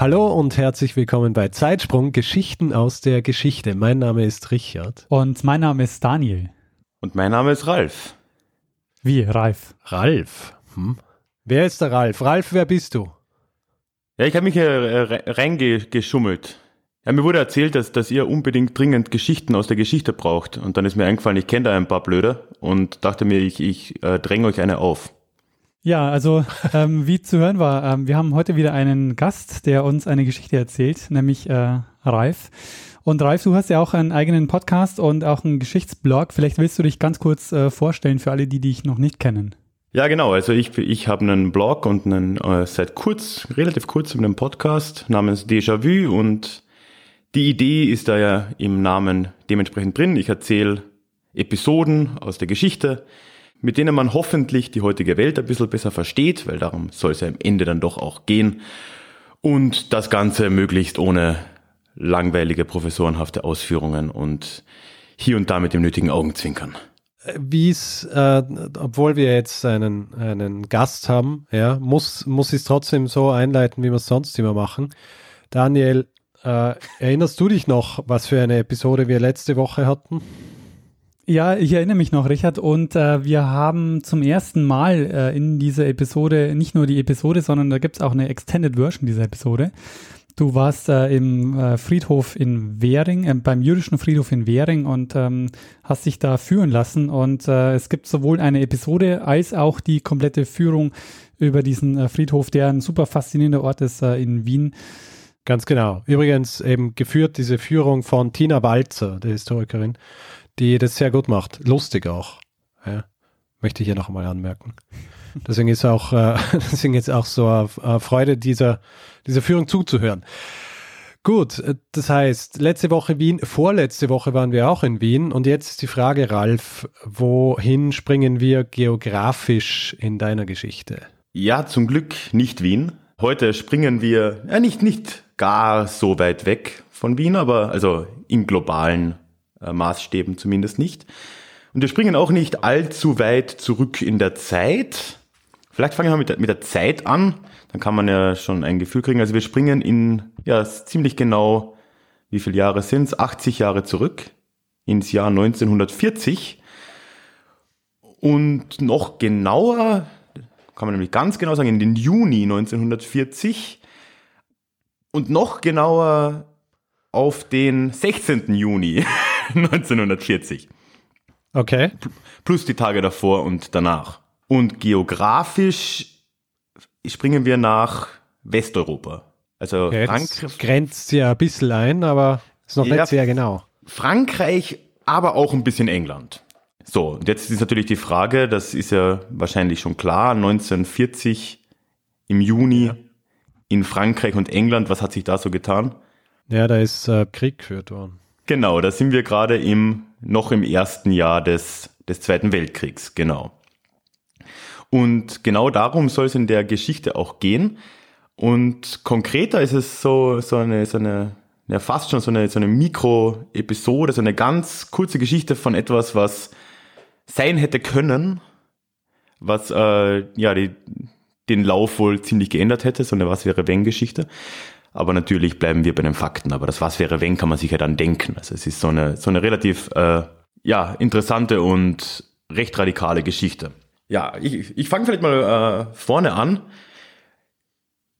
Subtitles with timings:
[0.00, 3.74] Hallo und herzlich willkommen bei Zeitsprung Geschichten aus der Geschichte.
[3.74, 5.06] Mein Name ist Richard.
[5.08, 6.50] Und mein Name ist Daniel.
[7.00, 8.14] Und mein Name ist Ralf.
[9.02, 9.74] Wie, Ralf?
[9.86, 10.54] Ralf?
[10.76, 10.98] Hm?
[11.44, 12.22] Wer ist der Ralf?
[12.22, 13.10] Ralf, wer bist du?
[14.18, 16.60] Ja, ich habe mich hier äh, reingeschummelt.
[17.04, 20.58] Ja, mir wurde erzählt, dass, dass ihr unbedingt dringend Geschichten aus der Geschichte braucht.
[20.58, 23.58] Und dann ist mir eingefallen, ich kenne da ein paar Blöde und dachte mir, ich,
[23.58, 25.12] ich äh, dränge euch eine auf.
[25.88, 29.84] Ja, also ähm, wie zu hören war, ähm, wir haben heute wieder einen Gast, der
[29.84, 32.50] uns eine Geschichte erzählt, nämlich äh, Ralf.
[33.04, 36.34] Und Ralf, du hast ja auch einen eigenen Podcast und auch einen Geschichtsblog.
[36.34, 39.54] Vielleicht willst du dich ganz kurz äh, vorstellen für alle, die dich noch nicht kennen.
[39.94, 40.34] Ja, genau.
[40.34, 45.06] Also ich, ich habe einen Blog und einen äh, seit kurz, relativ kurz einen Podcast
[45.08, 46.64] namens Déjà-vu und
[47.34, 50.16] die Idee ist da ja im Namen dementsprechend drin.
[50.16, 50.82] Ich erzähle
[51.32, 53.06] Episoden aus der Geschichte,
[53.60, 57.20] mit denen man hoffentlich die heutige Welt ein bisschen besser versteht, weil darum soll es
[57.20, 58.60] ja am Ende dann doch auch gehen.
[59.40, 61.36] Und das Ganze möglichst ohne
[61.94, 64.64] langweilige professorenhafte Ausführungen und
[65.16, 66.76] hier und da mit dem nötigen Augenzwinkern.
[67.36, 68.42] Wie es, äh,
[68.78, 73.82] obwohl wir jetzt einen, einen Gast haben, ja, muss, muss ich es trotzdem so einleiten,
[73.82, 74.94] wie wir es sonst immer machen.
[75.50, 76.08] Daniel,
[76.44, 80.22] äh, erinnerst du dich noch, was für eine Episode wir letzte Woche hatten?
[81.30, 85.58] Ja, ich erinnere mich noch, Richard, und äh, wir haben zum ersten Mal äh, in
[85.58, 89.70] dieser Episode nicht nur die Episode, sondern da gibt's auch eine Extended Version dieser Episode.
[90.36, 95.14] Du warst äh, im äh, Friedhof in Währing, äh, beim jüdischen Friedhof in Währing und
[95.16, 95.50] ähm,
[95.82, 97.10] hast dich da führen lassen.
[97.10, 100.92] Und äh, es gibt sowohl eine Episode als auch die komplette Führung
[101.36, 104.74] über diesen Friedhof, der ein super faszinierender Ort ist in Wien.
[105.44, 106.02] Ganz genau.
[106.06, 109.98] Übrigens eben geführt diese Führung von Tina Walzer, der Historikerin
[110.58, 111.66] die das sehr gut macht.
[111.66, 112.40] Lustig auch.
[112.84, 113.04] Ja,
[113.60, 114.74] möchte ich hier noch einmal anmerken.
[115.46, 118.80] Deswegen ist auch, äh, deswegen ist auch so eine Freude, dieser,
[119.26, 120.24] dieser Führung zuzuhören.
[121.22, 125.46] Gut, äh, das heißt, letzte Woche Wien, vorletzte Woche waren wir auch in Wien und
[125.46, 131.02] jetzt ist die Frage, Ralf, wohin springen wir geografisch in deiner Geschichte?
[131.32, 132.92] Ja, zum Glück nicht Wien.
[133.20, 138.46] Heute springen wir, ja, nicht, nicht gar so weit weg von Wien, aber also im
[138.46, 139.16] globalen
[139.60, 141.06] äh, Maßstäben zumindest nicht.
[141.74, 145.18] Und wir springen auch nicht allzu weit zurück in der Zeit.
[145.70, 147.34] Vielleicht fangen wir mit der, mit der Zeit an,
[147.72, 149.20] dann kann man ja schon ein Gefühl kriegen.
[149.20, 151.76] Also wir springen in, ja, ziemlich genau,
[152.30, 153.18] wie viele Jahre sind es?
[153.18, 154.30] 80 Jahre zurück,
[154.86, 156.62] ins Jahr 1940.
[158.20, 160.06] Und noch genauer,
[160.74, 163.80] kann man nämlich ganz genau sagen, in den Juni 1940.
[165.12, 166.46] Und noch genauer
[167.12, 168.54] auf den 16.
[168.54, 169.04] Juni
[169.54, 170.68] 1940.
[171.52, 171.92] Okay.
[172.44, 174.20] Plus die Tage davor und danach.
[174.48, 176.24] Und geografisch
[177.06, 178.08] springen wir nach
[178.42, 179.24] Westeuropa.
[179.58, 180.58] Also okay, Frankreich.
[180.58, 183.64] Grenzt ja ein bisschen ein, aber ist noch ja, nicht sehr genau.
[183.84, 186.44] Frankreich, aber auch ein bisschen England.
[186.84, 191.62] So, und jetzt ist natürlich die Frage, das ist ja wahrscheinlich schon klar, 1940
[192.28, 192.96] im Juni ja.
[193.68, 195.94] in Frankreich und England, was hat sich da so getan?
[196.48, 198.20] Ja, da ist äh, Krieg geführt worden.
[198.48, 203.52] Genau, da sind wir gerade im, noch im ersten Jahr des, des Zweiten Weltkriegs, genau.
[204.88, 207.76] Und genau darum soll es in der Geschichte auch gehen.
[208.36, 211.32] Und konkreter ist es so, so eine, so eine,
[211.66, 216.14] ja, fast schon so eine, so eine Mikro-Episode, so eine ganz kurze Geschichte von etwas,
[216.14, 216.50] was
[217.26, 218.40] sein hätte können,
[219.40, 220.70] was, äh, ja, die,
[221.50, 224.26] den Lauf wohl ziemlich geändert hätte, so eine Was wäre wenn Geschichte.
[224.98, 226.52] Aber natürlich bleiben wir bei den Fakten.
[226.52, 228.34] Aber das was wäre wenn, kann man sich ja dann denken.
[228.36, 230.22] Also es ist so eine, so eine relativ äh,
[230.64, 233.70] ja, interessante und recht radikale Geschichte.
[234.08, 236.62] Ja, ich, ich fange vielleicht mal äh, vorne an.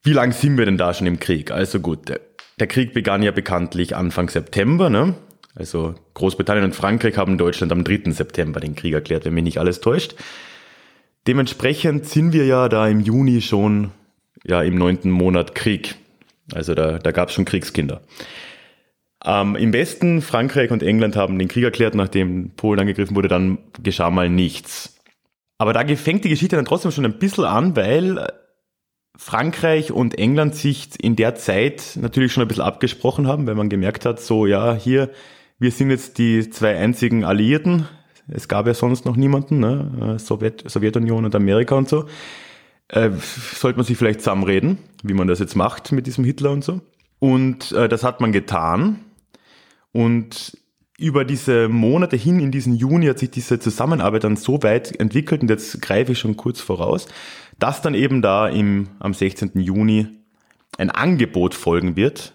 [0.05, 1.51] Wie lang sind wir denn da schon im Krieg?
[1.51, 2.21] Also gut, der,
[2.61, 4.89] der Krieg begann ja bekanntlich Anfang September.
[4.89, 5.17] Ne?
[5.57, 8.13] Also Großbritannien und Frankreich haben Deutschland am 3.
[8.13, 10.15] September den Krieg erklärt, wenn mich nicht alles täuscht.
[11.27, 13.91] Dementsprechend sind wir ja da im Juni schon
[14.45, 15.97] ja im neunten Monat Krieg.
[16.55, 18.03] Also da, da gab es schon Kriegskinder.
[19.25, 23.59] Ähm, Im Westen, Frankreich und England haben den Krieg erklärt, nachdem Polen angegriffen wurde, dann
[23.83, 24.97] geschah mal nichts.
[25.59, 28.29] Aber da fängt die Geschichte dann trotzdem schon ein bisschen an, weil
[29.17, 33.69] Frankreich und England sich in der Zeit natürlich schon ein bisschen abgesprochen haben, weil man
[33.69, 35.11] gemerkt hat, so ja, hier,
[35.59, 37.89] wir sind jetzt die zwei einzigen Alliierten.
[38.29, 40.17] Es gab ja sonst noch niemanden, ne?
[40.21, 42.05] Sowjet, Sowjetunion und Amerika und so.
[42.89, 43.11] Äh,
[43.55, 46.81] sollte man sich vielleicht zusammenreden, wie man das jetzt macht mit diesem Hitler und so.
[47.19, 49.01] Und äh, das hat man getan.
[49.93, 50.57] Und
[50.99, 55.43] über diese Monate hin in diesen Juni hat sich diese Zusammenarbeit dann so weit entwickelt,
[55.43, 57.09] und jetzt greife ich schon kurz voraus,
[57.59, 59.53] dass dann eben da im, am 16.
[59.61, 60.09] Juni
[60.77, 62.35] ein Angebot folgen wird,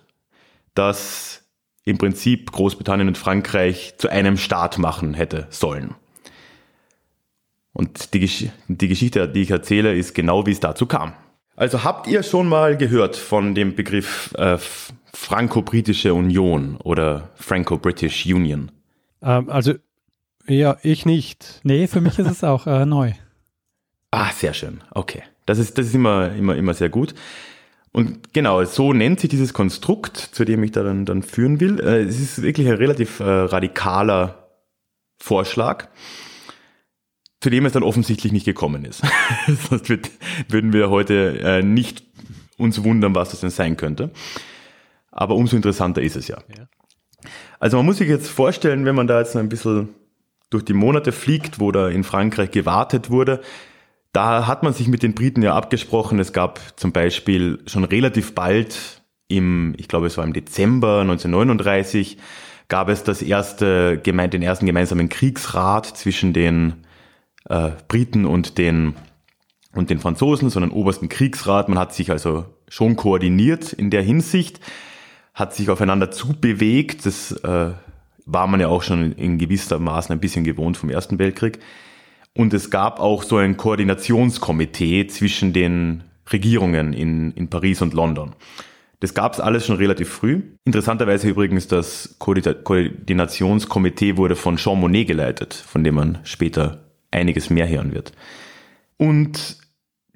[0.76, 1.44] das
[1.86, 5.96] im Prinzip Großbritannien und Frankreich zu einem Staat machen hätte sollen.
[7.74, 11.14] Und die, Gesch die Geschichte, die ich erzähle, ist genau, wie es dazu kam.
[11.56, 14.58] Also habt ihr schon mal gehört von dem Begriff äh,
[15.14, 18.72] Franco-Britische Union oder Franco-British Union?
[19.22, 19.74] Ähm, also,
[20.48, 21.62] ja, ich nicht.
[21.64, 23.14] Nee, für mich ist es auch äh, neu.
[24.16, 24.82] Ah, sehr schön.
[24.92, 25.24] Okay.
[25.48, 27.16] Das ist, das ist immer, immer, immer sehr gut.
[27.92, 31.80] Und genau, so nennt sich dieses Konstrukt, zu dem ich da dann, dann führen will.
[31.80, 34.50] Äh, es ist wirklich ein relativ äh, radikaler
[35.18, 35.88] Vorschlag,
[37.44, 39.02] zu dem es dann offensichtlich nicht gekommen ist.
[39.70, 40.10] Sonst wird,
[40.48, 42.02] würden wir heute äh, nicht
[42.58, 44.12] uns wundern, was das denn sein könnte.
[45.12, 46.38] Aber umso interessanter ist es ja.
[46.58, 46.68] ja.
[47.60, 49.90] Also man muss sich jetzt vorstellen, wenn man da jetzt ein bisschen
[50.52, 53.42] durch die Monate fliegt, wo da in Frankreich gewartet wurde,
[54.14, 56.20] da hat man sich mit den Briten ja abgesprochen.
[56.20, 62.20] Es gab zum Beispiel schon relativ bald im, ich glaube es war im Dezember 1939,
[62.70, 66.86] gab es das erste, den ersten gemeinsamen Kriegsrat zwischen den
[67.50, 68.96] äh, Briten und den,
[69.74, 71.70] und den Franzosen, sondern obersten Kriegsrat.
[71.70, 74.60] Man hat sich also schon koordiniert in der Hinsicht
[75.34, 77.06] hat sich aufeinander zubewegt.
[77.06, 77.72] Das äh,
[78.26, 81.60] war man ja auch schon in gewisser Maßen ein bisschen gewohnt vom Ersten Weltkrieg.
[82.36, 88.34] Und es gab auch so ein Koordinationskomitee zwischen den Regierungen in, in Paris und London.
[89.02, 90.42] Das gab es alles schon relativ früh.
[90.64, 96.83] Interessanterweise übrigens, das Koordinationskomitee wurde von Jean Monnet geleitet, von dem man später
[97.14, 98.12] einiges mehr hören wird.
[98.98, 99.58] Und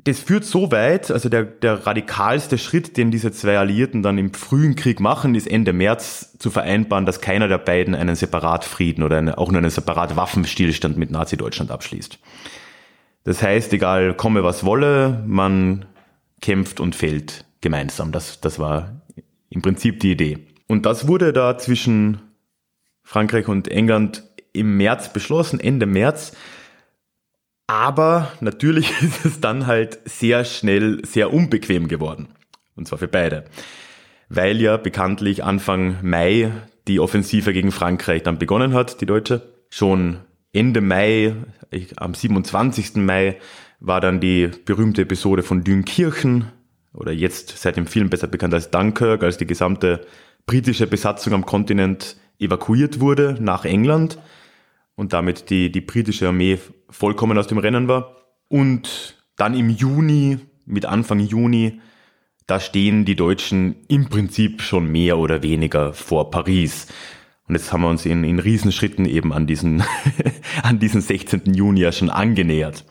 [0.03, 4.33] das führt so weit, also der, der radikalste Schritt, den diese zwei Alliierten dann im
[4.33, 9.17] frühen Krieg machen, ist Ende März zu vereinbaren, dass keiner der beiden einen Separatfrieden oder
[9.17, 12.19] eine, auch nur einen separat Waffenstillstand mit Nazi-Deutschland abschließt.
[13.25, 15.85] Das heißt, egal komme was wolle, man
[16.39, 18.13] kämpft und fällt gemeinsam.
[18.13, 19.01] Das, das war
[19.49, 20.39] im Prinzip die Idee.
[20.67, 22.21] Und das wurde da zwischen
[23.03, 24.23] Frankreich und England
[24.53, 26.33] im März beschlossen, Ende März.
[27.67, 32.29] Aber natürlich ist es dann halt sehr schnell sehr unbequem geworden.
[32.75, 33.45] Und zwar für beide.
[34.29, 36.51] Weil ja bekanntlich Anfang Mai
[36.87, 39.53] die Offensive gegen Frankreich dann begonnen hat, die deutsche.
[39.69, 40.19] Schon
[40.53, 41.35] Ende Mai,
[41.97, 42.95] am 27.
[42.95, 43.37] Mai,
[43.79, 46.47] war dann die berühmte Episode von Dünkirchen,
[46.93, 50.05] oder jetzt seit dem Film besser bekannt als Dunkirk, als die gesamte
[50.45, 54.17] britische Besatzung am Kontinent evakuiert wurde nach England
[54.97, 56.59] und damit die, die britische Armee
[56.89, 58.17] vollkommen aus dem Rennen war.
[58.49, 61.79] Und dann im Juni, mit Anfang Juni,
[62.47, 66.87] da stehen die Deutschen im Prinzip schon mehr oder weniger vor Paris.
[67.47, 69.83] Und jetzt haben wir uns in, in Riesenschritten eben an diesen,
[70.63, 71.53] an diesen 16.
[71.53, 72.83] Juni ja schon angenähert.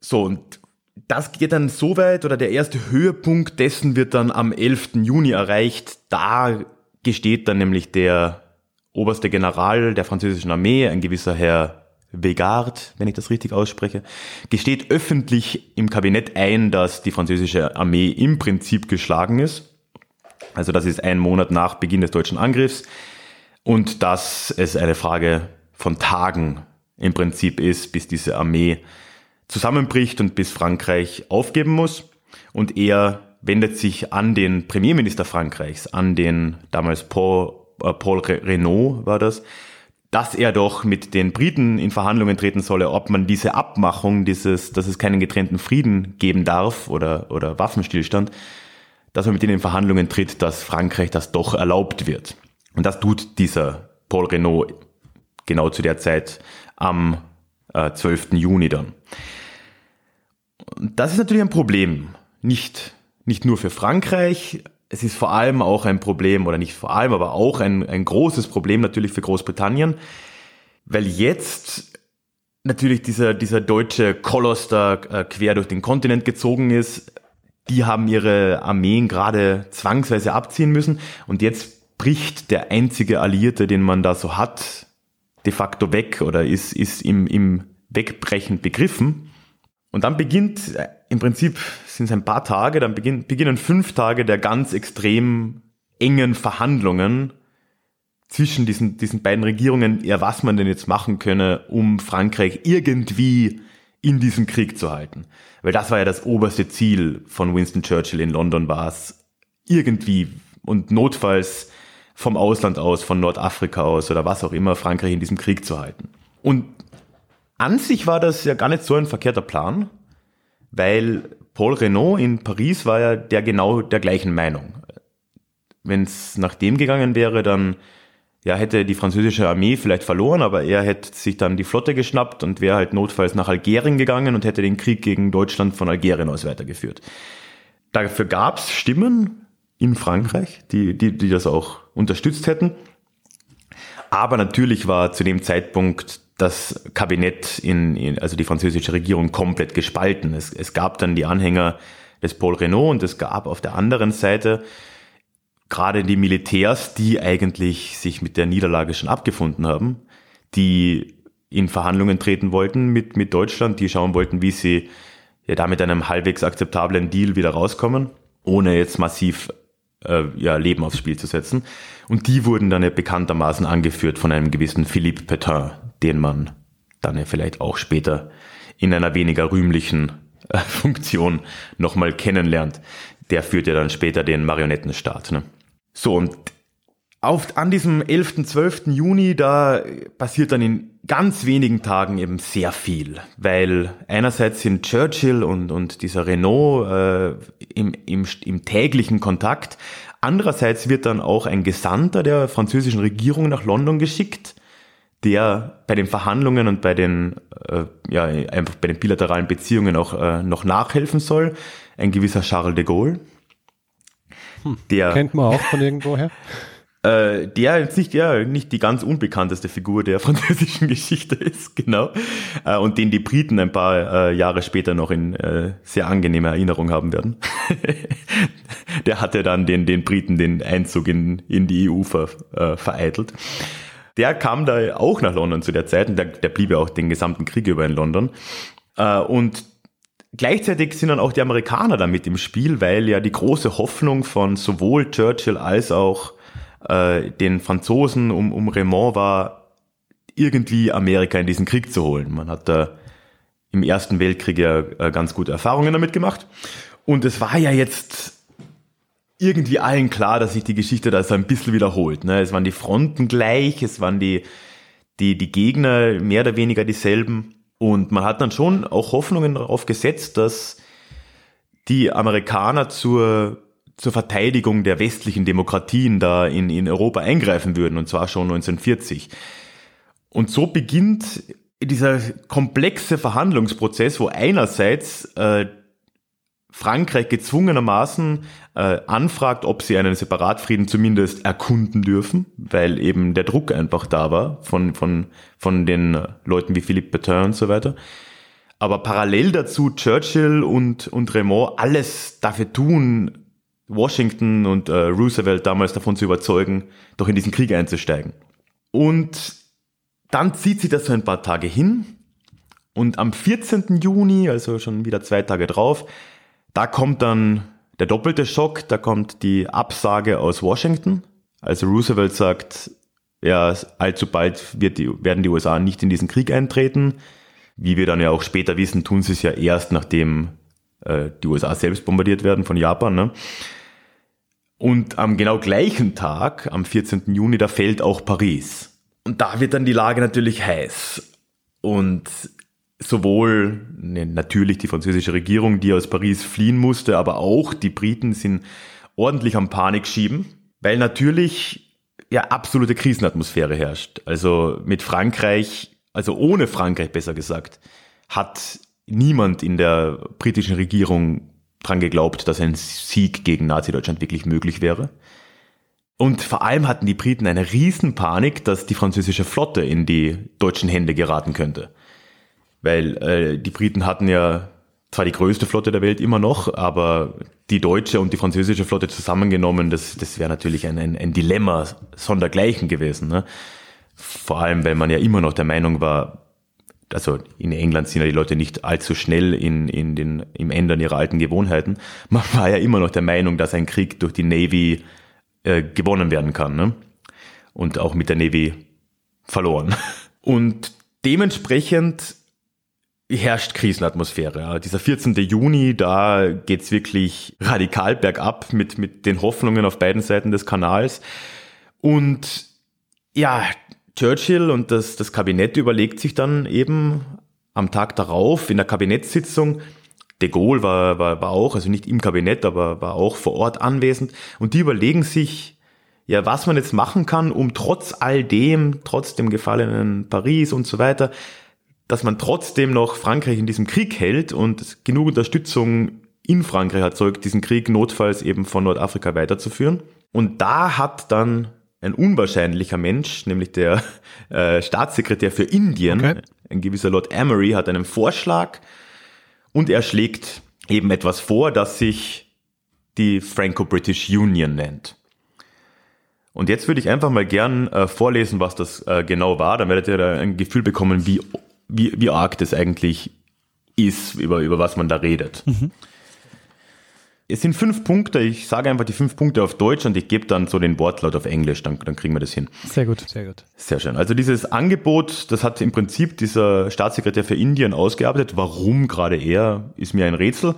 [0.00, 0.60] So, und
[1.06, 4.90] das geht dann so weit, oder der erste Höhepunkt dessen wird dann am 11.
[4.94, 5.98] Juni erreicht.
[6.08, 6.64] Da
[7.04, 8.49] gesteht dann nämlich der
[8.92, 14.02] oberste General der französischen Armee, ein gewisser Herr Vegard, wenn ich das richtig ausspreche,
[14.48, 19.74] gesteht öffentlich im Kabinett ein, dass die französische Armee im Prinzip geschlagen ist.
[20.54, 22.82] Also das ist ein Monat nach Beginn des deutschen Angriffs
[23.62, 26.62] und dass es eine Frage von Tagen
[26.96, 28.78] im Prinzip ist, bis diese Armee
[29.46, 32.10] zusammenbricht und bis Frankreich aufgeben muss.
[32.52, 39.18] Und er wendet sich an den Premierminister Frankreichs, an den damals Paul Paul Renault war
[39.18, 39.42] das,
[40.10, 44.72] dass er doch mit den Briten in Verhandlungen treten solle, ob man diese Abmachung, dieses,
[44.72, 48.30] dass es keinen getrennten Frieden geben darf oder, oder Waffenstillstand,
[49.12, 52.36] dass man mit denen in Verhandlungen tritt, dass Frankreich das doch erlaubt wird.
[52.74, 54.74] Und das tut dieser Paul Renault
[55.46, 56.40] genau zu der Zeit
[56.76, 57.18] am
[57.72, 58.32] äh, 12.
[58.32, 58.94] Juni dann.
[60.80, 62.08] Das ist natürlich ein Problem.
[62.42, 62.94] Nicht,
[63.24, 67.12] nicht nur für Frankreich, es ist vor allem auch ein Problem, oder nicht vor allem,
[67.12, 69.94] aber auch ein, ein großes Problem natürlich für Großbritannien,
[70.84, 71.98] weil jetzt
[72.64, 77.12] natürlich dieser, dieser deutsche Koloss da äh, quer durch den Kontinent gezogen ist.
[77.68, 83.82] Die haben ihre Armeen gerade zwangsweise abziehen müssen und jetzt bricht der einzige Alliierte, den
[83.82, 84.86] man da so hat,
[85.46, 89.30] de facto weg oder ist, ist im, im Wegbrechen begriffen.
[89.92, 90.60] Und dann beginnt
[91.10, 95.60] im Prinzip sind es ein paar Tage, dann beginn, beginnen fünf Tage der ganz extrem
[95.98, 97.32] engen Verhandlungen
[98.28, 103.60] zwischen diesen, diesen beiden Regierungen, ja, was man denn jetzt machen könne, um Frankreich irgendwie
[104.00, 105.26] in diesem Krieg zu halten.
[105.62, 109.26] Weil das war ja das oberste Ziel von Winston Churchill in London, war es
[109.66, 110.28] irgendwie
[110.64, 111.72] und notfalls
[112.14, 115.80] vom Ausland aus, von Nordafrika aus oder was auch immer, Frankreich in diesem Krieg zu
[115.80, 116.08] halten.
[116.42, 116.66] Und
[117.58, 119.90] an sich war das ja gar nicht so ein verkehrter Plan,
[120.70, 124.74] weil Paul Renault in Paris war ja der genau der gleichen Meinung.
[125.82, 127.76] Wenn es nach dem gegangen wäre, dann
[128.44, 132.42] ja, hätte die französische Armee vielleicht verloren, aber er hätte sich dann die Flotte geschnappt
[132.42, 136.30] und wäre halt notfalls nach Algerien gegangen und hätte den Krieg gegen Deutschland von Algerien
[136.30, 137.02] aus weitergeführt.
[137.92, 139.46] Dafür gab es Stimmen
[139.78, 142.72] in Frankreich, die, die, die das auch unterstützt hätten.
[144.10, 149.74] Aber natürlich war zu dem Zeitpunkt das Kabinett in, in also die französische Regierung komplett
[149.74, 150.34] gespalten.
[150.34, 151.78] Es, es gab dann die Anhänger
[152.22, 154.62] des Paul Renault und es gab auf der anderen Seite
[155.68, 160.02] gerade die Militärs, die eigentlich sich mit der Niederlage schon abgefunden haben,
[160.54, 161.14] die
[161.48, 164.88] in Verhandlungen treten wollten mit, mit Deutschland, die schauen wollten, wie sie
[165.46, 168.10] ja da mit einem halbwegs akzeptablen Deal wieder rauskommen,
[168.42, 169.50] ohne jetzt massiv
[170.04, 171.64] äh, ja, Leben aufs Spiel zu setzen.
[172.08, 176.52] Und die wurden dann ja bekanntermaßen angeführt von einem gewissen Philippe Petain, den man
[177.00, 178.30] dann ja vielleicht auch später
[178.78, 180.12] in einer weniger rühmlichen
[180.48, 181.40] äh, Funktion
[181.78, 182.80] nochmal kennenlernt.
[183.30, 185.32] Der führt ja dann später den Marionettenstaat.
[185.32, 185.42] Ne?
[185.92, 186.36] So, und
[187.22, 188.82] auf, an diesem 11., 12.
[188.86, 189.82] Juni, da
[190.16, 196.00] passiert dann in ganz wenigen Tagen eben sehr viel, weil einerseits sind Churchill und, und
[196.00, 199.76] dieser Renault äh, im, im, im täglichen Kontakt,
[200.22, 204.54] andererseits wird dann auch ein Gesandter der französischen Regierung nach London geschickt,
[205.24, 207.36] der bei den Verhandlungen und bei den,
[207.68, 211.54] äh, ja, einfach bei den bilateralen Beziehungen auch äh, noch nachhelfen soll,
[211.96, 213.20] ein gewisser Charles de Gaulle.
[214.62, 216.30] Hm, der kennt man auch von irgendwoher.
[217.02, 222.10] Äh, der jetzt nicht, ja, nicht die ganz unbekannteste Figur der französischen Geschichte ist, genau.
[222.66, 226.48] Äh, und den die Briten ein paar äh, Jahre später noch in äh, sehr angenehme
[226.48, 227.36] Erinnerung haben werden.
[229.06, 233.32] der hatte dann den, den Briten den Einzug in, in die EU ver, äh, vereitelt.
[234.20, 236.90] Der kam da auch nach London zu der Zeit und der, der blieb ja auch
[236.90, 238.28] den gesamten Krieg über in London.
[238.98, 239.64] Äh, und
[240.36, 244.54] Gleichzeitig sind dann auch die Amerikaner damit im Spiel, weil ja die große Hoffnung von
[244.54, 246.34] sowohl Churchill als auch
[246.88, 249.72] äh, den Franzosen um, um Raymond war,
[250.36, 252.32] irgendwie Amerika in diesen Krieg zu holen.
[252.32, 252.90] Man hat da
[253.72, 256.46] im Ersten Weltkrieg ja äh, ganz gute Erfahrungen damit gemacht.
[257.04, 258.39] Und es war ja jetzt
[259.40, 262.24] irgendwie allen klar, dass sich die Geschichte da so ein bisschen wiederholt.
[262.24, 262.40] Ne?
[262.40, 264.42] Es waren die Fronten gleich, es waren die,
[265.18, 267.54] die, die Gegner mehr oder weniger dieselben.
[267.78, 270.76] Und man hat dann schon auch Hoffnungen darauf gesetzt, dass
[271.88, 273.62] die Amerikaner zur,
[273.96, 279.30] zur Verteidigung der westlichen Demokratien da in, in Europa eingreifen würden, und zwar schon 1940.
[280.28, 281.42] Und so beginnt
[281.82, 285.66] dieser komplexe Verhandlungsprozess, wo einerseits äh,
[286.72, 293.72] Frankreich gezwungenermaßen äh, anfragt, ob sie einen Separatfrieden zumindest erkunden dürfen, weil eben der Druck
[293.72, 295.26] einfach da war von, von,
[295.58, 297.96] von den Leuten wie Philippe Petain und so weiter.
[298.78, 303.46] Aber parallel dazu Churchill und, und Raymond alles dafür tun,
[303.88, 306.84] Washington und äh, Roosevelt damals davon zu überzeugen,
[307.16, 308.32] doch in diesen Krieg einzusteigen.
[308.92, 309.56] Und
[310.30, 312.06] dann zieht sich das so ein paar Tage hin.
[312.94, 314.00] Und am 14.
[314.00, 316.06] Juni, also schon wieder zwei Tage drauf,
[316.72, 317.64] da kommt dann
[317.98, 321.22] der doppelte Schock, da kommt die Absage aus Washington.
[321.60, 322.90] Also Roosevelt sagt,
[323.42, 327.14] ja, allzu bald wird die, werden die USA nicht in diesen Krieg eintreten.
[327.76, 330.50] Wie wir dann ja auch später wissen, tun sie es ja erst, nachdem
[331.04, 333.14] äh, die USA selbst bombardiert werden von Japan.
[333.14, 333.30] Ne?
[334.78, 337.34] Und am genau gleichen Tag, am 14.
[337.34, 338.98] Juni, da fällt auch Paris.
[339.24, 341.22] Und da wird dann die Lage natürlich heiß.
[341.82, 342.30] Und
[343.02, 348.34] sowohl ne, natürlich die französische Regierung, die aus Paris fliehen musste, aber auch die Briten
[348.34, 348.62] sind
[349.16, 350.46] ordentlich am Panik schieben,
[350.80, 351.98] weil natürlich
[352.30, 354.20] ja absolute Krisenatmosphäre herrscht.
[354.26, 357.80] Also mit Frankreich, also ohne Frankreich besser gesagt,
[358.28, 361.50] hat niemand in der britischen Regierung
[361.82, 365.10] dran geglaubt, dass ein Sieg gegen Nazi-Deutschland wirklich möglich wäre.
[366.18, 370.88] Und vor allem hatten die Briten eine Riesenpanik, dass die französische Flotte in die deutschen
[370.90, 371.94] Hände geraten könnte.
[372.82, 374.68] Weil äh, die Briten hatten ja
[375.10, 377.34] zwar die größte Flotte der Welt immer noch, aber
[377.68, 381.86] die deutsche und die französische Flotte zusammengenommen, das, das wäre natürlich ein, ein, ein Dilemma
[382.16, 383.28] sondergleichen gewesen.
[383.28, 383.44] Ne?
[384.14, 386.46] Vor allem, weil man ja immer noch der Meinung war,
[387.12, 391.00] also in England sind ja die Leute nicht allzu schnell in, in den, im Ändern
[391.00, 391.96] ihrer alten Gewohnheiten.
[392.28, 395.02] Man war ja immer noch der Meinung, dass ein Krieg durch die Navy
[395.64, 396.76] äh, gewonnen werden kann.
[396.76, 396.94] Ne?
[397.72, 398.74] Und auch mit der Navy
[399.44, 399.94] verloren.
[400.40, 400.92] Und
[401.24, 402.36] dementsprechend
[403.36, 404.80] herrscht Krisenatmosphäre.
[404.80, 405.34] Dieser 14.
[405.34, 411.20] Juni, da geht's wirklich radikal bergab mit, mit den Hoffnungen auf beiden Seiten des Kanals.
[412.00, 412.66] Und
[413.34, 413.62] ja,
[414.16, 417.24] Churchill und das, das Kabinett überlegt sich dann eben
[417.74, 419.80] am Tag darauf in der Kabinettssitzung,
[420.42, 423.80] de Gaulle war, war, war auch, also nicht im Kabinett, aber war auch vor Ort
[423.80, 425.78] anwesend, und die überlegen sich,
[426.26, 430.86] ja, was man jetzt machen kann, um trotz all dem, trotz dem gefallenen Paris und
[430.86, 431.30] so weiter,
[432.10, 437.44] dass man trotzdem noch Frankreich in diesem Krieg hält und genug Unterstützung in Frankreich erzeugt,
[437.44, 440.02] diesen Krieg notfalls eben von Nordafrika weiterzuführen.
[440.32, 441.68] Und da hat dann
[442.00, 444.02] ein unwahrscheinlicher Mensch, nämlich der
[444.48, 446.40] äh, Staatssekretär für Indien, okay.
[446.68, 448.80] ein gewisser Lord Emery, hat einen Vorschlag
[449.70, 452.50] und er schlägt eben etwas vor, das sich
[453.18, 455.16] die Franco-British Union nennt.
[456.54, 459.78] Und jetzt würde ich einfach mal gern äh, vorlesen, was das äh, genau war.
[459.78, 461.40] Dann werdet ihr da ein Gefühl bekommen, wie,
[461.90, 463.30] wie, wie arg das eigentlich
[463.96, 465.62] ist, über, über was man da redet.
[465.66, 465.90] Mhm.
[467.48, 468.38] Es sind fünf Punkte.
[468.38, 471.34] Ich sage einfach die fünf Punkte auf Deutsch und ich gebe dann so den Wortlaut
[471.34, 471.82] auf Englisch.
[471.82, 472.68] Dann, dann kriegen wir das hin.
[472.86, 473.64] Sehr gut, sehr gut.
[473.76, 474.16] Sehr schön.
[474.16, 478.56] Also dieses Angebot, das hat im Prinzip dieser Staatssekretär für Indien ausgearbeitet.
[478.56, 480.76] Warum gerade er, ist mir ein Rätsel.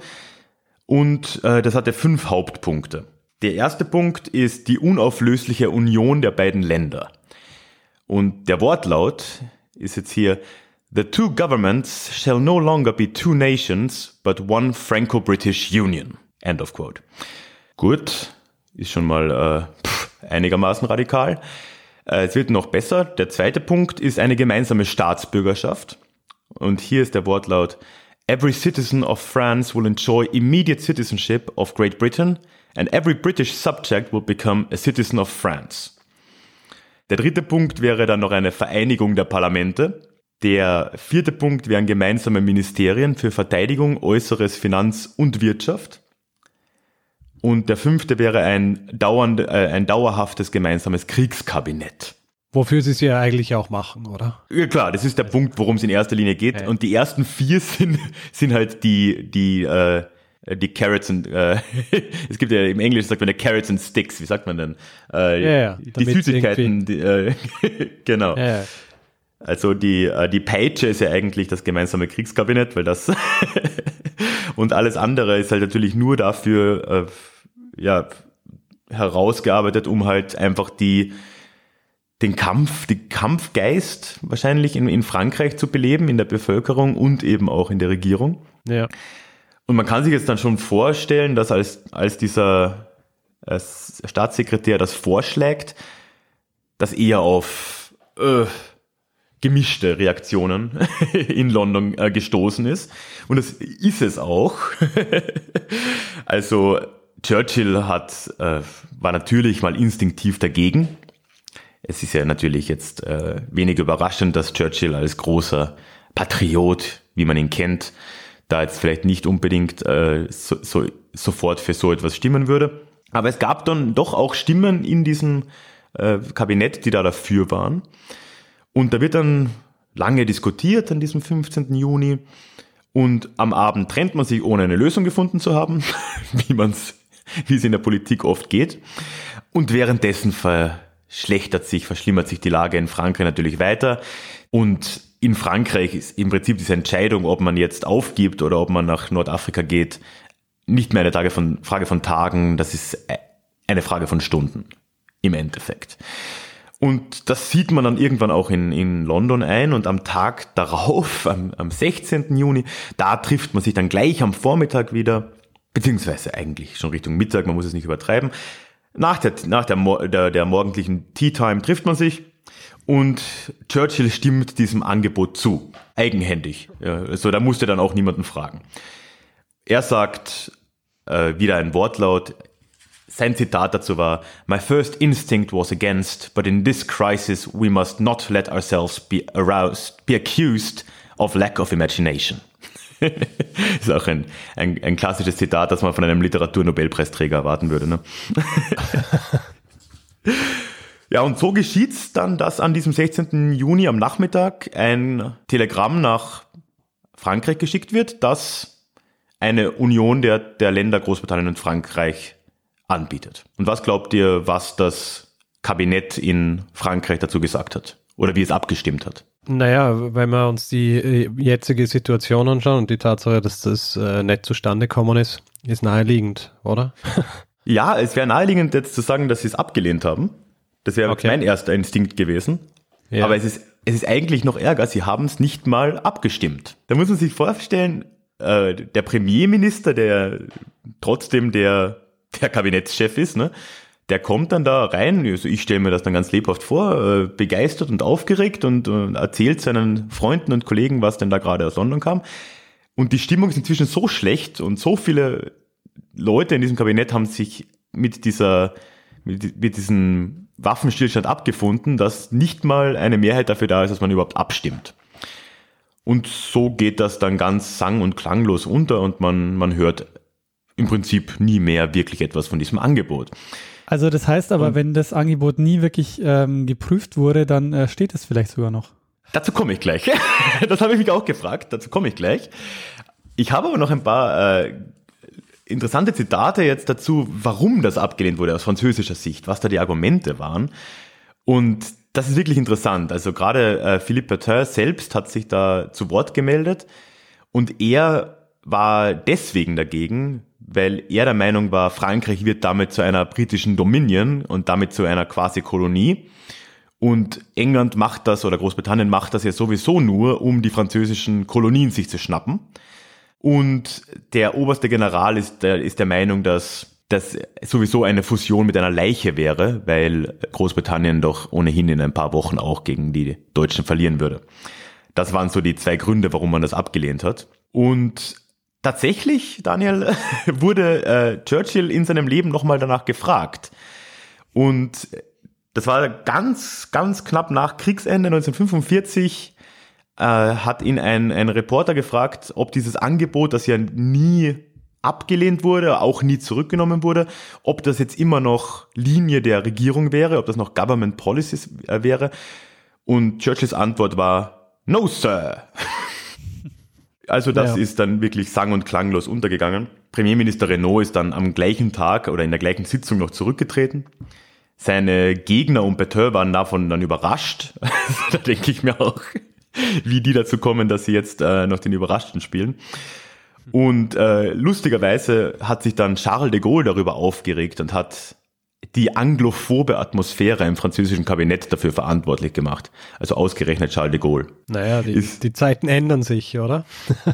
[0.87, 3.05] Und äh, das hatte fünf Hauptpunkte.
[3.43, 7.13] Der erste Punkt ist die unauflösliche Union der beiden Länder.
[8.07, 9.43] Und der Wortlaut
[9.75, 10.41] ist jetzt hier,
[10.95, 16.19] The two governments shall no longer be two nations, but one Franco-British Union.
[16.43, 17.01] End of quote.
[17.79, 18.35] Gut,
[18.75, 21.41] ist schon mal äh, pff, einigermaßen radikal.
[22.05, 23.07] Äh, es wird noch besser.
[23.07, 25.99] Der zweite Punkt ist eine gemeinsame Staatsbürgerschaft.
[26.49, 27.79] Und hier ist der Wortlaut,
[28.27, 32.39] Every citizen of France will enjoy immediate citizenship of Great Britain
[32.77, 35.93] and every British subject will become a citizen of France.
[37.09, 40.12] Der dritte Punkt wäre dann noch eine Vereinigung der Parlamente.
[40.43, 46.03] Der vierte Punkt wären gemeinsame Ministerien für Verteidigung, Äußeres, Finanz und Wirtschaft.
[47.41, 52.15] Und der fünfte wäre ein, dauernd, äh, ein dauerhaftes gemeinsames Kriegskabinett.
[52.53, 54.43] Wofür sie es ja eigentlich auch machen, oder?
[54.51, 56.61] Ja klar, das ist der Punkt, worum es in erster Linie geht.
[56.61, 56.69] Ja.
[56.69, 57.99] Und die ersten vier sind,
[58.31, 60.05] sind halt die, die, äh,
[60.57, 61.57] die Carrots und äh,
[62.29, 64.77] es gibt ja im Englischen sagt man ja Carrots and Sticks, wie sagt man denn?
[65.13, 67.35] Äh, ja, ja, die Süßigkeiten, die, äh,
[68.05, 68.37] genau.
[68.37, 68.65] Ja,
[69.45, 73.11] also die, äh, die Peitsche ist ja eigentlich das gemeinsame Kriegskabinett, weil das
[74.57, 77.09] und alles andere ist halt natürlich nur dafür
[77.77, 78.09] äh, ja,
[78.91, 81.13] herausgearbeitet, um halt einfach die
[82.21, 87.49] den Kampf, den Kampfgeist wahrscheinlich in, in Frankreich zu beleben, in der Bevölkerung und eben
[87.49, 88.47] auch in der Regierung.
[88.69, 88.87] Ja.
[89.67, 92.93] Und man kann sich jetzt dann schon vorstellen, dass als, als dieser
[93.45, 95.75] als Staatssekretär das vorschlägt,
[96.79, 98.45] dass eher auf äh,
[99.43, 100.79] gemischte Reaktionen
[101.13, 102.91] in London äh, gestoßen ist.
[103.29, 104.57] Und das ist es auch.
[106.25, 106.81] also
[107.23, 108.61] Churchill hat, äh,
[108.99, 110.97] war natürlich mal instinktiv dagegen,
[111.83, 115.77] es ist ja natürlich jetzt äh, wenig überraschend, dass Churchill als großer
[116.15, 117.93] Patriot, wie man ihn kennt,
[118.49, 122.83] da jetzt vielleicht nicht unbedingt äh, so, so, sofort für so etwas stimmen würde.
[123.11, 125.45] Aber es gab dann doch auch Stimmen in diesem
[125.95, 127.83] äh, Kabinett, die da dafür waren.
[128.73, 129.51] Und da wird dann
[129.95, 131.75] lange diskutiert an diesem 15.
[131.75, 132.19] Juni.
[132.93, 135.83] Und am Abend trennt man sich, ohne eine Lösung gefunden zu haben,
[136.33, 136.95] wie man's,
[137.47, 138.79] wie es in der Politik oft geht.
[139.53, 144.01] Und währenddessen ver schlechtert sich, verschlimmert sich die Lage in Frankreich natürlich weiter.
[144.51, 148.87] Und in Frankreich ist im Prinzip diese Entscheidung, ob man jetzt aufgibt oder ob man
[148.87, 150.01] nach Nordafrika geht,
[150.67, 153.07] nicht mehr eine Frage von, Frage von Tagen, das ist
[153.67, 154.65] eine Frage von Stunden
[155.21, 155.99] im Endeffekt.
[156.83, 161.29] Und das sieht man dann irgendwann auch in, in London ein und am Tag darauf,
[161.29, 162.37] am, am 16.
[162.37, 162.65] Juni,
[162.97, 165.31] da trifft man sich dann gleich am Vormittag wieder,
[165.75, 168.33] beziehungsweise eigentlich schon Richtung Mittag, man muss es nicht übertreiben,
[168.95, 169.77] nach der, nach der,
[170.09, 172.25] der, der morgendlichen Tea Time trifft man sich
[172.85, 173.23] und
[173.69, 175.71] Churchill stimmt diesem Angebot zu.
[175.95, 176.69] Eigenhändig.
[176.81, 178.61] Also da musste dann auch niemanden fragen.
[179.65, 180.51] Er sagt
[181.07, 182.35] äh, wieder ein Wortlaut.
[183.15, 188.01] Sein Zitat dazu war, My first instinct was against, but in this crisis we must
[188.01, 190.87] not let ourselves be aroused, be accused
[191.19, 192.41] of lack of imagination.
[193.01, 194.25] ist auch ein,
[194.57, 197.87] ein, ein, klassisches Zitat, das man von einem Literaturnobelpreisträger erwarten würde.
[197.87, 197.99] Ne?
[201.11, 203.53] Ja, und so geschieht's dann, dass an diesem 16.
[203.53, 206.45] Juni am Nachmittag ein Telegramm nach
[207.15, 208.87] Frankreich geschickt wird, das
[209.39, 212.37] eine Union der, der Länder Großbritannien und Frankreich
[212.93, 213.45] anbietet.
[213.59, 215.29] Und was glaubt ihr, was das
[215.63, 217.99] Kabinett in Frankreich dazu gesagt hat?
[218.17, 219.25] Oder wie es abgestimmt hat?
[219.49, 224.23] Naja, wenn wir uns die äh, jetzige Situation anschauen und die Tatsache, dass das äh,
[224.23, 226.95] nicht zustande gekommen ist, ist naheliegend, oder?
[227.65, 230.31] ja, es wäre naheliegend jetzt zu sagen, dass sie es abgelehnt haben.
[230.85, 231.27] Das wäre Okay.
[231.29, 232.61] mein erster Instinkt gewesen.
[233.11, 233.25] Ja.
[233.25, 236.77] Aber es ist, es ist eigentlich noch ärger, sie haben es nicht mal abgestimmt.
[236.87, 238.05] Da muss man sich vorstellen,
[238.39, 240.41] äh, der Premierminister, der
[241.01, 242.02] trotzdem der,
[242.41, 243.51] der Kabinettschef ist, ne,
[244.09, 247.27] der kommt dann da rein, also ich stelle mir das dann ganz lebhaft vor, äh,
[247.27, 251.77] begeistert und aufgeregt und äh, erzählt seinen Freunden und Kollegen, was denn da gerade aus
[251.77, 252.23] London kam.
[252.95, 255.53] Und die Stimmung ist inzwischen so schlecht und so viele
[256.15, 258.75] Leute in diesem Kabinett haben sich mit dieser,
[259.25, 264.11] mit, mit diesem Waffenstillstand abgefunden, dass nicht mal eine Mehrheit dafür da ist, dass man
[264.11, 264.95] überhaupt abstimmt.
[266.05, 270.07] Und so geht das dann ganz sang- und klanglos unter und man, man hört
[270.77, 273.31] im Prinzip nie mehr wirklich etwas von diesem Angebot.
[273.87, 277.89] Also das heißt aber, Und- wenn das Angebot nie wirklich ähm, geprüft wurde, dann äh,
[277.89, 278.91] steht es vielleicht sogar noch.
[279.33, 280.11] Dazu komme ich gleich.
[280.69, 281.73] Das habe ich mich auch gefragt.
[281.73, 282.49] Dazu komme ich gleich.
[283.37, 284.75] Ich habe aber noch ein paar äh,
[285.65, 290.39] interessante Zitate jetzt dazu, warum das abgelehnt wurde aus französischer Sicht, was da die Argumente
[290.39, 290.71] waren.
[291.45, 293.11] Und das ist wirklich interessant.
[293.11, 296.87] Also gerade äh, Philippe Petain selbst hat sich da zu Wort gemeldet
[297.53, 300.43] und er war deswegen dagegen,
[300.75, 305.05] weil er der Meinung war, Frankreich wird damit zu einer britischen Dominion und damit zu
[305.05, 306.29] einer quasi Kolonie.
[306.99, 311.91] Und England macht das oder Großbritannien macht das ja sowieso nur, um die französischen Kolonien
[311.91, 312.61] sich zu schnappen.
[313.39, 314.03] Und
[314.35, 318.91] der oberste General ist der, ist der Meinung, dass das sowieso eine Fusion mit einer
[318.91, 324.21] Leiche wäre, weil Großbritannien doch ohnehin in ein paar Wochen auch gegen die Deutschen verlieren
[324.21, 324.41] würde.
[325.15, 327.49] Das waren so die zwei Gründe, warum man das abgelehnt hat.
[327.73, 328.37] Und
[328.83, 330.15] tatsächlich, Daniel,
[330.47, 333.71] wurde äh, Churchill in seinem Leben nochmal danach gefragt.
[334.53, 335.09] Und
[335.75, 339.57] das war ganz, ganz knapp nach Kriegsende 1945
[340.19, 344.57] äh, hat ihn ein, ein Reporter gefragt, ob dieses Angebot, das ja nie
[345.01, 347.27] abgelehnt wurde, auch nie zurückgenommen wurde,
[347.63, 352.03] ob das jetzt immer noch Linie der Regierung wäre, ob das noch Government Policies äh,
[352.03, 352.31] wäre.
[353.05, 355.69] Und Churchills Antwort war, no, sir.
[357.29, 357.83] Also das Ja.
[357.83, 359.87] ist dann wirklich sang- und klanglos untergegangen.
[360.11, 364.07] Premierminister Renault ist dann am gleichen Tag oder in der gleichen Sitzung noch zurückgetreten.
[364.77, 367.75] Seine Gegner und Peteur waren davon dann überrascht.
[368.33, 369.21] da denke ich mir auch,
[370.05, 372.75] wie die dazu kommen, dass sie jetzt äh, noch den Überraschten spielen.
[373.71, 378.35] Und äh, lustigerweise hat sich dann Charles de Gaulle darüber aufgeregt und hat
[378.95, 382.91] die anglophobe Atmosphäre im französischen Kabinett dafür verantwortlich gemacht.
[383.19, 384.49] Also ausgerechnet Charles de Gaulle.
[384.69, 386.85] Naja, die, Ist- die Zeiten ändern sich, oder?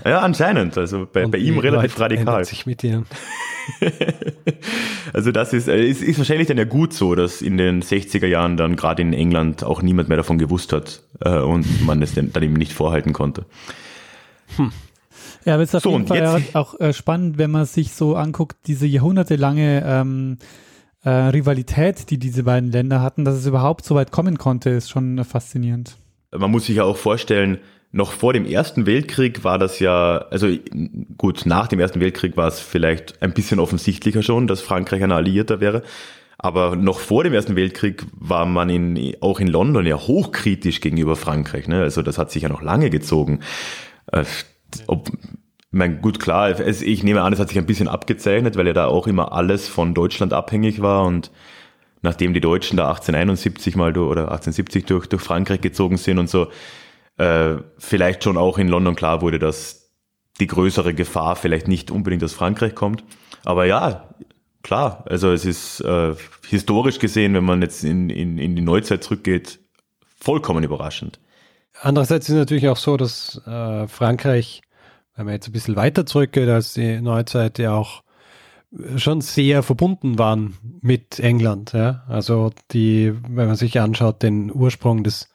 [0.04, 0.78] Ja, anscheinend.
[0.78, 2.44] Also bei, bei ihm relativ Leute radikal.
[2.44, 3.06] sich mit ihnen.
[5.12, 8.26] Also das ist, äh, ist, ist wahrscheinlich dann ja gut so, dass in den 60er
[8.26, 12.14] Jahren dann gerade in England auch niemand mehr davon gewusst hat äh, und man es
[12.14, 13.46] dann, dann eben nicht vorhalten konnte.
[15.44, 18.16] Ja, aber es ist auf So, jeden Fall auch äh, spannend, wenn man sich so
[18.16, 20.38] anguckt, diese jahrhundertelange ähm,
[21.04, 24.90] äh, Rivalität, die diese beiden Länder hatten, dass es überhaupt so weit kommen konnte, ist
[24.90, 25.96] schon äh, faszinierend.
[26.36, 27.58] Man muss sich ja auch vorstellen,
[27.90, 30.48] noch vor dem Ersten Weltkrieg war das ja, also
[31.16, 35.12] gut, nach dem Ersten Weltkrieg war es vielleicht ein bisschen offensichtlicher schon, dass Frankreich ein
[35.12, 35.82] Alliierter wäre.
[36.36, 41.16] Aber noch vor dem Ersten Weltkrieg war man in, auch in London ja hochkritisch gegenüber
[41.16, 41.66] Frankreich.
[41.66, 41.80] Ne?
[41.80, 43.40] Also das hat sich ja noch lange gezogen.
[44.12, 44.24] Äh,
[44.86, 45.10] ob,
[45.70, 48.72] ich mein, gut, klar, ich nehme an, es hat sich ein bisschen abgezeichnet, weil ja
[48.72, 51.30] da auch immer alles von Deutschland abhängig war und
[52.02, 56.30] nachdem die Deutschen da 1871 mal durch, oder 1870 durch, durch Frankreich gezogen sind und
[56.30, 56.48] so,
[57.18, 59.90] äh, vielleicht schon auch in London klar wurde, dass
[60.40, 63.04] die größere Gefahr vielleicht nicht unbedingt aus Frankreich kommt.
[63.44, 64.14] Aber ja,
[64.62, 66.14] klar, also es ist äh,
[66.48, 69.58] historisch gesehen, wenn man jetzt in, in, in die Neuzeit zurückgeht,
[70.20, 71.18] vollkommen überraschend.
[71.80, 74.62] Andererseits ist es natürlich auch so, dass äh, Frankreich,
[75.18, 78.04] wenn man jetzt ein bisschen weiter zurückgeht als die Neuzeit, ja auch
[78.96, 81.72] schon sehr verbunden waren mit England.
[81.72, 82.04] Ja?
[82.08, 85.28] Also die, wenn man sich anschaut, den Ursprung des,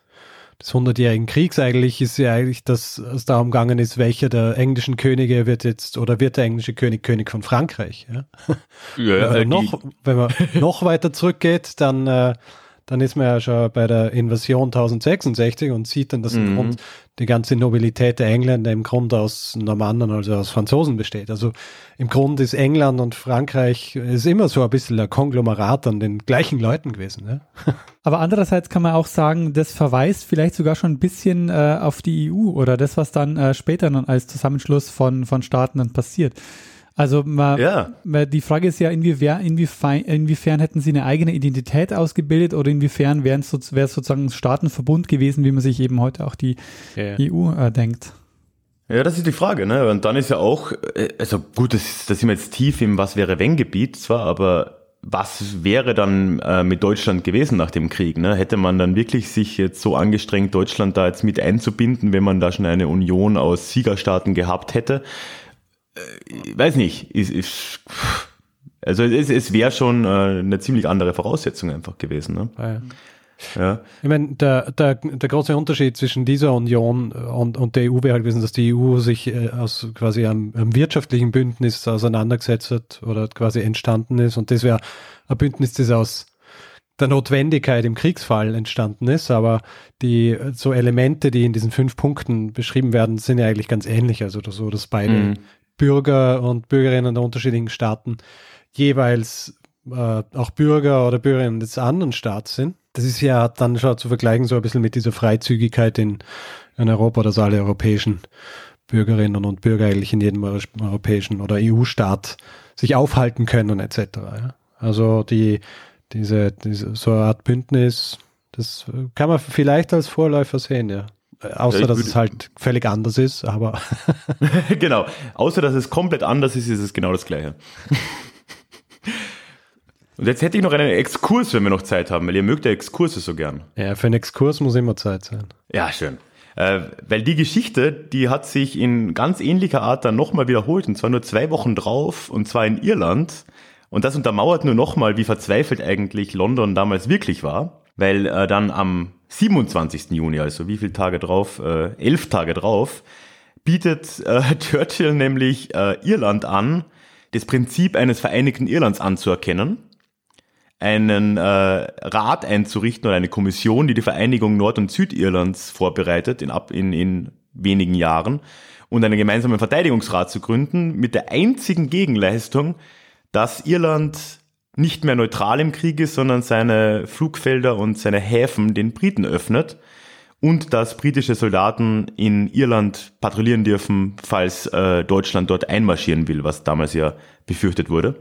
[0.61, 4.95] des hundertjährigen Kriegs eigentlich, ist ja eigentlich, dass es darum gegangen ist, welcher der englischen
[4.95, 8.07] Könige wird jetzt oder wird der englische König König von Frankreich.
[8.09, 8.23] Ja?
[8.95, 12.35] Ja, wenn, man noch, wenn man noch weiter zurückgeht, dann, äh,
[12.85, 16.55] dann ist man ja schon bei der Invasion 1066 und sieht dann, dass im Mhm.
[16.55, 16.77] Grund
[17.19, 21.29] die ganze Nobilität der Engländer im Grunde aus Normannen, also aus Franzosen besteht.
[21.29, 21.53] Also
[21.97, 26.19] im Grunde ist England und Frankreich ist immer so ein bisschen ein Konglomerat an den
[26.19, 27.25] gleichen Leuten gewesen.
[27.25, 27.41] Ne?
[28.03, 32.01] Aber andererseits kann man auch sagen, das verweist vielleicht sogar schon ein bisschen äh, auf
[32.01, 35.93] die EU oder das, was dann äh, später dann als Zusammenschluss von, von Staaten dann
[35.93, 36.33] passiert.
[36.95, 37.93] Also man, Ja.
[38.03, 42.69] man- die Frage ist ja, inwiefern, inwiefern, inwiefern hätten sie eine eigene Identität ausgebildet oder
[42.69, 46.25] inwiefern wären es so, wäre es sozusagen ein Staatenverbund gewesen, wie man sich eben heute
[46.27, 46.56] auch die
[46.97, 48.13] EU äh, denkt.
[48.89, 49.89] Ja, das ist die Frage, ne?
[49.89, 52.97] Und dann ist ja auch, äh, also gut, das, das sind wir jetzt tief im
[52.97, 57.89] Was wäre wenn Gebiet zwar, aber was wäre dann äh, mit Deutschland gewesen nach dem
[57.89, 58.17] Krieg?
[58.17, 58.36] Ne?
[58.36, 62.39] Hätte man dann wirklich sich jetzt so angestrengt, Deutschland da jetzt mit einzubinden, wenn man
[62.39, 65.01] da schon eine Union aus Siegerstaaten gehabt hätte?
[65.95, 67.12] Äh, weiß nicht.
[67.12, 67.79] Ist, ist,
[68.82, 72.36] also es, es wäre schon äh, eine ziemlich andere Voraussetzung einfach gewesen.
[72.36, 72.49] Ne?
[72.58, 72.82] Ja.
[73.56, 73.82] Ja.
[74.01, 78.13] Ich meine, der, der, der große Unterschied zwischen dieser Union und, und der EU wäre
[78.13, 83.01] halt gewesen, dass die EU sich äh, aus quasi einem, einem wirtschaftlichen Bündnis auseinandergesetzt hat
[83.03, 84.38] oder quasi entstanden ist.
[84.38, 84.79] Und das wäre
[85.27, 86.25] ein Bündnis, das aus
[86.99, 89.32] der Notwendigkeit im Kriegsfall entstanden ist.
[89.32, 89.62] Aber
[90.01, 94.23] die so Elemente, die in diesen fünf Punkten beschrieben werden, sind ja eigentlich ganz ähnlich.
[94.23, 95.34] Also so, dass beide Mhm.
[95.77, 98.17] Bürger und Bürgerinnen der unterschiedlichen Staaten
[98.71, 99.55] jeweils
[99.89, 102.75] äh, auch Bürger oder Bürgerinnen des anderen Staats sind.
[102.93, 106.19] Das ist ja dann schon zu vergleichen so ein bisschen mit dieser Freizügigkeit in,
[106.77, 108.19] in Europa, dass alle europäischen
[108.88, 112.38] Bürgerinnen und Bürger eigentlich in jedem euro- europäischen oder EU-Staat
[112.75, 114.19] sich aufhalten können etc.
[114.77, 115.62] Also die,
[116.12, 118.19] diese, diese, so eine Art Bündnis,
[118.51, 121.07] das kann man vielleicht als Vorläufer sehen, ja.
[121.43, 123.79] Äh, Außer, Ja, dass es halt völlig anders ist, aber
[124.79, 125.06] genau.
[125.34, 127.56] Außer dass es komplett anders ist, ist es genau das Gleiche.
[130.17, 132.65] Und jetzt hätte ich noch einen Exkurs, wenn wir noch Zeit haben, weil ihr mögt
[132.65, 133.63] ja Exkurse so gern.
[133.75, 135.45] ja, für einen Exkurs muss immer Zeit sein.
[135.71, 136.17] Ja, schön.
[136.56, 140.95] Äh, weil die Geschichte, die hat sich in ganz ähnlicher Art dann nochmal wiederholt, und
[140.95, 143.45] zwar nur zwei Wochen drauf, und zwar in Irland.
[143.89, 148.69] Und das untermauert nur nochmal, wie verzweifelt eigentlich London damals wirklich war, weil äh, dann
[148.69, 150.11] am 27.
[150.11, 153.03] Juni, also wie viele Tage drauf, äh, elf Tage drauf,
[153.63, 156.85] bietet äh, Churchill nämlich äh, Irland an,
[157.31, 159.77] das Prinzip eines Vereinigten Irlands anzuerkennen
[160.83, 166.51] einen äh, Rat einzurichten oder eine Kommission, die die Vereinigung Nord- und Südirlands vorbereitet in,
[166.71, 168.41] in, in wenigen Jahren
[168.89, 172.75] und einen gemeinsamen Verteidigungsrat zu gründen mit der einzigen Gegenleistung,
[173.31, 174.42] dass Irland
[174.75, 179.77] nicht mehr neutral im Krieg ist, sondern seine Flugfelder und seine Häfen den Briten öffnet
[180.39, 186.63] und dass britische Soldaten in Irland patrouillieren dürfen, falls äh, Deutschland dort einmarschieren will, was
[186.63, 187.13] damals ja
[187.45, 188.15] befürchtet wurde.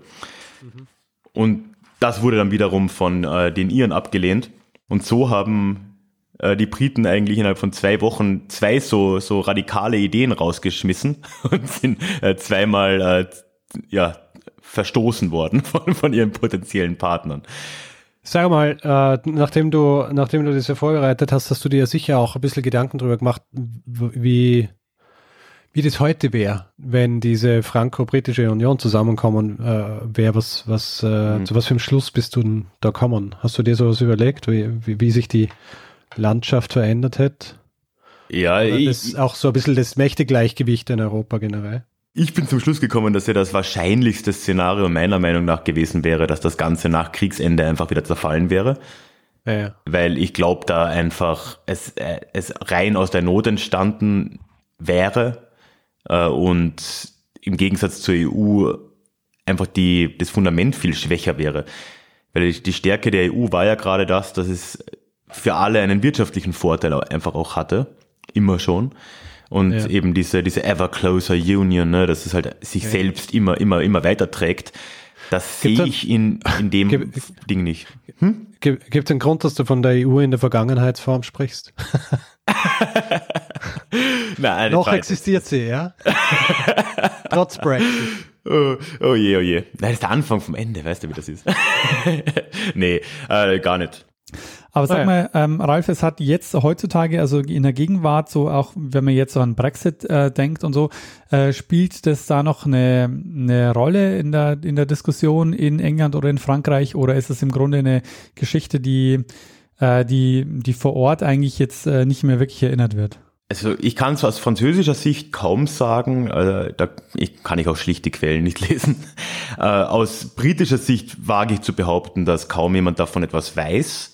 [1.32, 4.50] Und das wurde dann wiederum von äh, den Iren abgelehnt.
[4.88, 5.96] Und so haben
[6.38, 11.18] äh, die Briten eigentlich innerhalb von zwei Wochen zwei so, so radikale Ideen rausgeschmissen
[11.50, 14.16] und sind äh, zweimal äh, ja,
[14.72, 17.42] verstoßen worden von, von ihren potenziellen Partnern.
[18.22, 21.86] Sag mal, äh, nachdem du, nachdem du das ja vorbereitet hast, hast du dir ja
[21.86, 24.68] sicher auch ein bisschen Gedanken darüber gemacht, wie,
[25.72, 31.46] wie das heute wäre, wenn diese franco-britische Union zusammenkommen, äh, wäre was, was, äh, Mhm.
[31.46, 33.34] zu was für einem Schluss bist du denn da kommen?
[33.40, 35.48] Hast du dir sowas überlegt, wie, wie, wie sich die
[36.16, 37.56] Landschaft verändert hätte?
[38.30, 41.84] Ja, Oder ich, das, auch so ein bisschen das Mächtegleichgewicht in Europa generell.
[42.14, 46.26] Ich bin zum Schluss gekommen, dass ja das wahrscheinlichste Szenario meiner Meinung nach gewesen wäre,
[46.26, 48.78] dass das Ganze nach Kriegsende einfach wieder zerfallen wäre.
[49.46, 49.74] Ja, ja.
[49.86, 54.40] Weil ich glaube, da einfach es, äh, es rein aus der Not entstanden
[54.78, 55.48] wäre
[56.08, 58.72] äh, und im Gegensatz zur EU
[59.46, 61.64] einfach die, das Fundament viel schwächer wäre.
[62.34, 64.84] Weil die Stärke der EU war ja gerade das, dass es
[65.28, 67.96] für alle einen wirtschaftlichen Vorteil einfach auch hatte.
[68.34, 68.94] Immer schon.
[69.52, 69.86] Und Ja.
[69.88, 74.02] eben diese, diese ever closer Union, ne, dass es halt sich selbst immer, immer, immer
[74.02, 74.72] weiter trägt.
[75.30, 77.86] Das sehe ich in, in dem Gibt- Ding nicht.
[78.60, 81.72] Gibt es einen Grund, dass du von der EU in der Vergangenheitsform sprichst?
[84.38, 85.94] Nein, Noch existiert sie, ja?
[87.30, 88.26] Trotz Brexit.
[88.44, 89.60] Oh, oh je, oh je.
[89.60, 91.44] Nein, das ist der Anfang vom Ende, weißt du, wie das ist?
[92.74, 94.04] nee, äh, gar nicht.
[94.74, 95.04] Aber sag ja.
[95.04, 99.12] mal, ähm, Ralf, es hat jetzt heutzutage, also in der Gegenwart, so auch wenn man
[99.12, 100.88] jetzt so an Brexit äh, denkt und so,
[101.30, 106.16] äh, spielt das da noch eine, eine Rolle in der, in der Diskussion in England
[106.16, 108.00] oder in Frankreich oder ist es im Grunde eine
[108.34, 109.24] Geschichte, die,
[109.78, 113.18] äh, die, die vor Ort eigentlich jetzt äh, nicht mehr wirklich erinnert wird?
[113.50, 117.76] Also ich kann es aus französischer Sicht kaum sagen, äh, da ich, kann ich auch
[117.76, 119.04] schlicht die Quellen nicht lesen.
[119.58, 124.11] Äh, aus britischer Sicht wage ich zu behaupten, dass kaum jemand davon etwas weiß.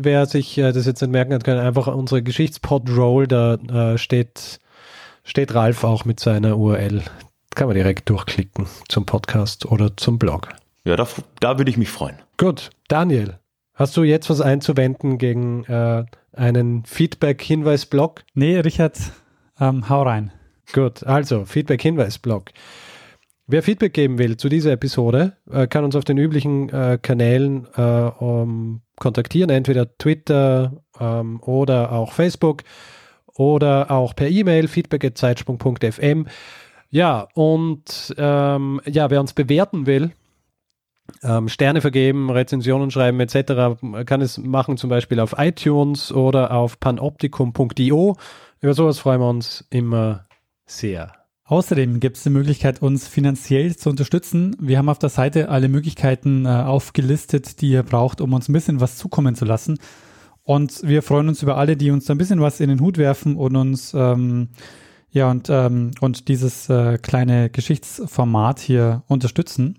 [0.00, 4.60] Wer sich äh, das jetzt nicht merken kann, einfach unsere Geschichtspod-Roll, da äh, steht,
[5.24, 7.02] steht Ralf auch mit seiner URL.
[7.54, 10.48] Kann man direkt durchklicken zum Podcast oder zum Blog.
[10.84, 11.08] Ja, da,
[11.40, 12.16] da würde ich mich freuen.
[12.36, 13.38] Gut, Daniel,
[13.78, 18.24] Hast du jetzt was einzuwenden gegen äh, einen Feedback-Hinweis-Blog?
[18.34, 18.98] Nee, Richard,
[19.60, 20.32] ähm, hau rein.
[20.72, 22.50] Gut, also Feedback-Hinweis-Blog.
[23.50, 27.66] Wer Feedback geben will zu dieser Episode, äh, kann uns auf den üblichen äh, Kanälen
[27.76, 32.62] äh, um, kontaktieren, entweder Twitter ähm, oder auch Facebook
[33.34, 36.26] oder auch per E-Mail feedback.zeitsprung.fm.
[36.90, 40.12] Ja, und ähm, ja, wer uns bewerten will,
[41.22, 46.78] ähm, Sterne vergeben, Rezensionen schreiben etc., kann es machen zum Beispiel auf iTunes oder auf
[46.80, 48.14] panoptikum.io.
[48.60, 50.24] Über sowas freuen wir uns immer
[50.66, 51.18] sehr.
[51.48, 54.54] Außerdem gibt es die Möglichkeit, uns finanziell zu unterstützen.
[54.60, 58.52] Wir haben auf der Seite alle Möglichkeiten äh, aufgelistet, die ihr braucht, um uns ein
[58.52, 59.78] bisschen was zukommen zu lassen.
[60.42, 62.98] Und wir freuen uns über alle, die uns da ein bisschen was in den Hut
[62.98, 64.48] werfen und uns ähm,
[65.10, 69.78] ja und, ähm, und dieses äh, kleine Geschichtsformat hier unterstützen.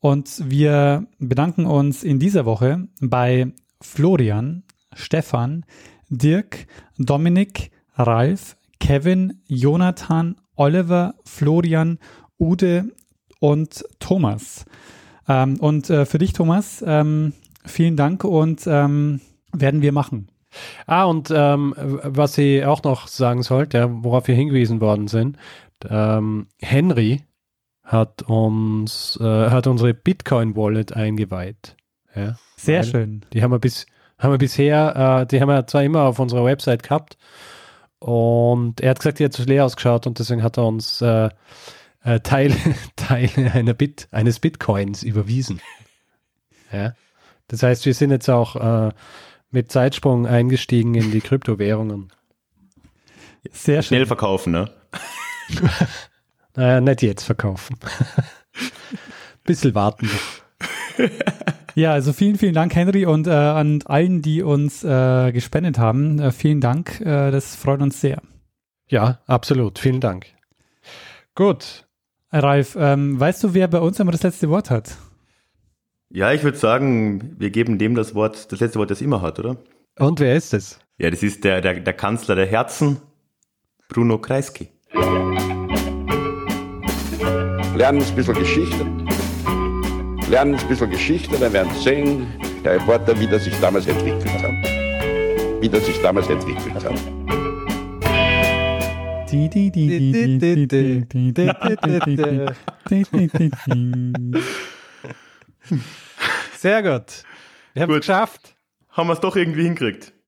[0.00, 5.64] Und wir bedanken uns in dieser Woche bei Florian, Stefan,
[6.10, 6.66] Dirk,
[6.98, 11.98] Dominik, Ralf, Kevin, Jonathan, Oliver, Florian,
[12.38, 12.90] Ude
[13.38, 14.66] und Thomas.
[15.26, 17.32] Ähm, und äh, für dich, Thomas, ähm,
[17.64, 19.22] vielen Dank und ähm,
[19.54, 20.28] werden wir machen.
[20.86, 25.38] Ah, und ähm, was ich auch noch sagen sollte, ja, worauf wir hingewiesen worden sind,
[25.88, 27.22] ähm, Henry
[27.82, 31.74] hat uns, äh, hat unsere Bitcoin-Wallet eingeweiht.
[32.14, 33.24] Ja, Sehr schön.
[33.32, 33.86] Die haben wir bis,
[34.18, 37.16] haben wir bisher, äh, die haben wir zwar immer auf unserer Website gehabt
[38.00, 41.28] und er hat gesagt, die hat zu leer ausgeschaut und deswegen hat er uns äh,
[42.02, 42.56] äh, Teile,
[42.96, 45.60] Teile einer Bit, eines Bitcoins überwiesen.
[46.72, 46.94] Ja.
[47.48, 48.92] Das heißt, wir sind jetzt auch äh,
[49.50, 52.12] mit Zeitsprung eingestiegen in die Kryptowährungen.
[53.50, 53.88] Sehr schön.
[53.88, 54.70] Schnell verkaufen, ne?
[56.54, 57.76] Naja, nicht jetzt verkaufen.
[59.42, 60.08] Bisschen warten.
[61.80, 66.18] Ja, also vielen, vielen Dank, Henry, und äh, an allen, die uns äh, gespendet haben.
[66.18, 68.20] Äh, vielen Dank, äh, das freut uns sehr.
[68.90, 69.78] Ja, absolut.
[69.78, 70.26] Vielen Dank.
[71.34, 71.86] Gut.
[72.30, 74.94] Ralf, ähm, weißt du, wer bei uns immer das letzte Wort hat?
[76.10, 79.38] Ja, ich würde sagen, wir geben dem das Wort, das letzte Wort, das immer hat,
[79.38, 79.56] oder?
[79.98, 80.80] Und wer ist es?
[80.98, 82.98] Ja, das ist der, der, der Kanzler der Herzen,
[83.88, 84.68] Bruno Kreisky.
[87.74, 89.09] Lernen ein bisschen Geschichte
[90.30, 92.26] lernen ein bisschen Geschichte, dann werden Sie sehen,
[92.64, 94.52] der Reporter, wie das sich damals entwickelt hat.
[95.60, 96.94] Wie das sich damals entwickelt hat.
[106.56, 107.24] Sehr gut.
[107.74, 108.54] Wir haben es geschafft.
[108.90, 110.12] Haben wir es doch irgendwie hinkriegt.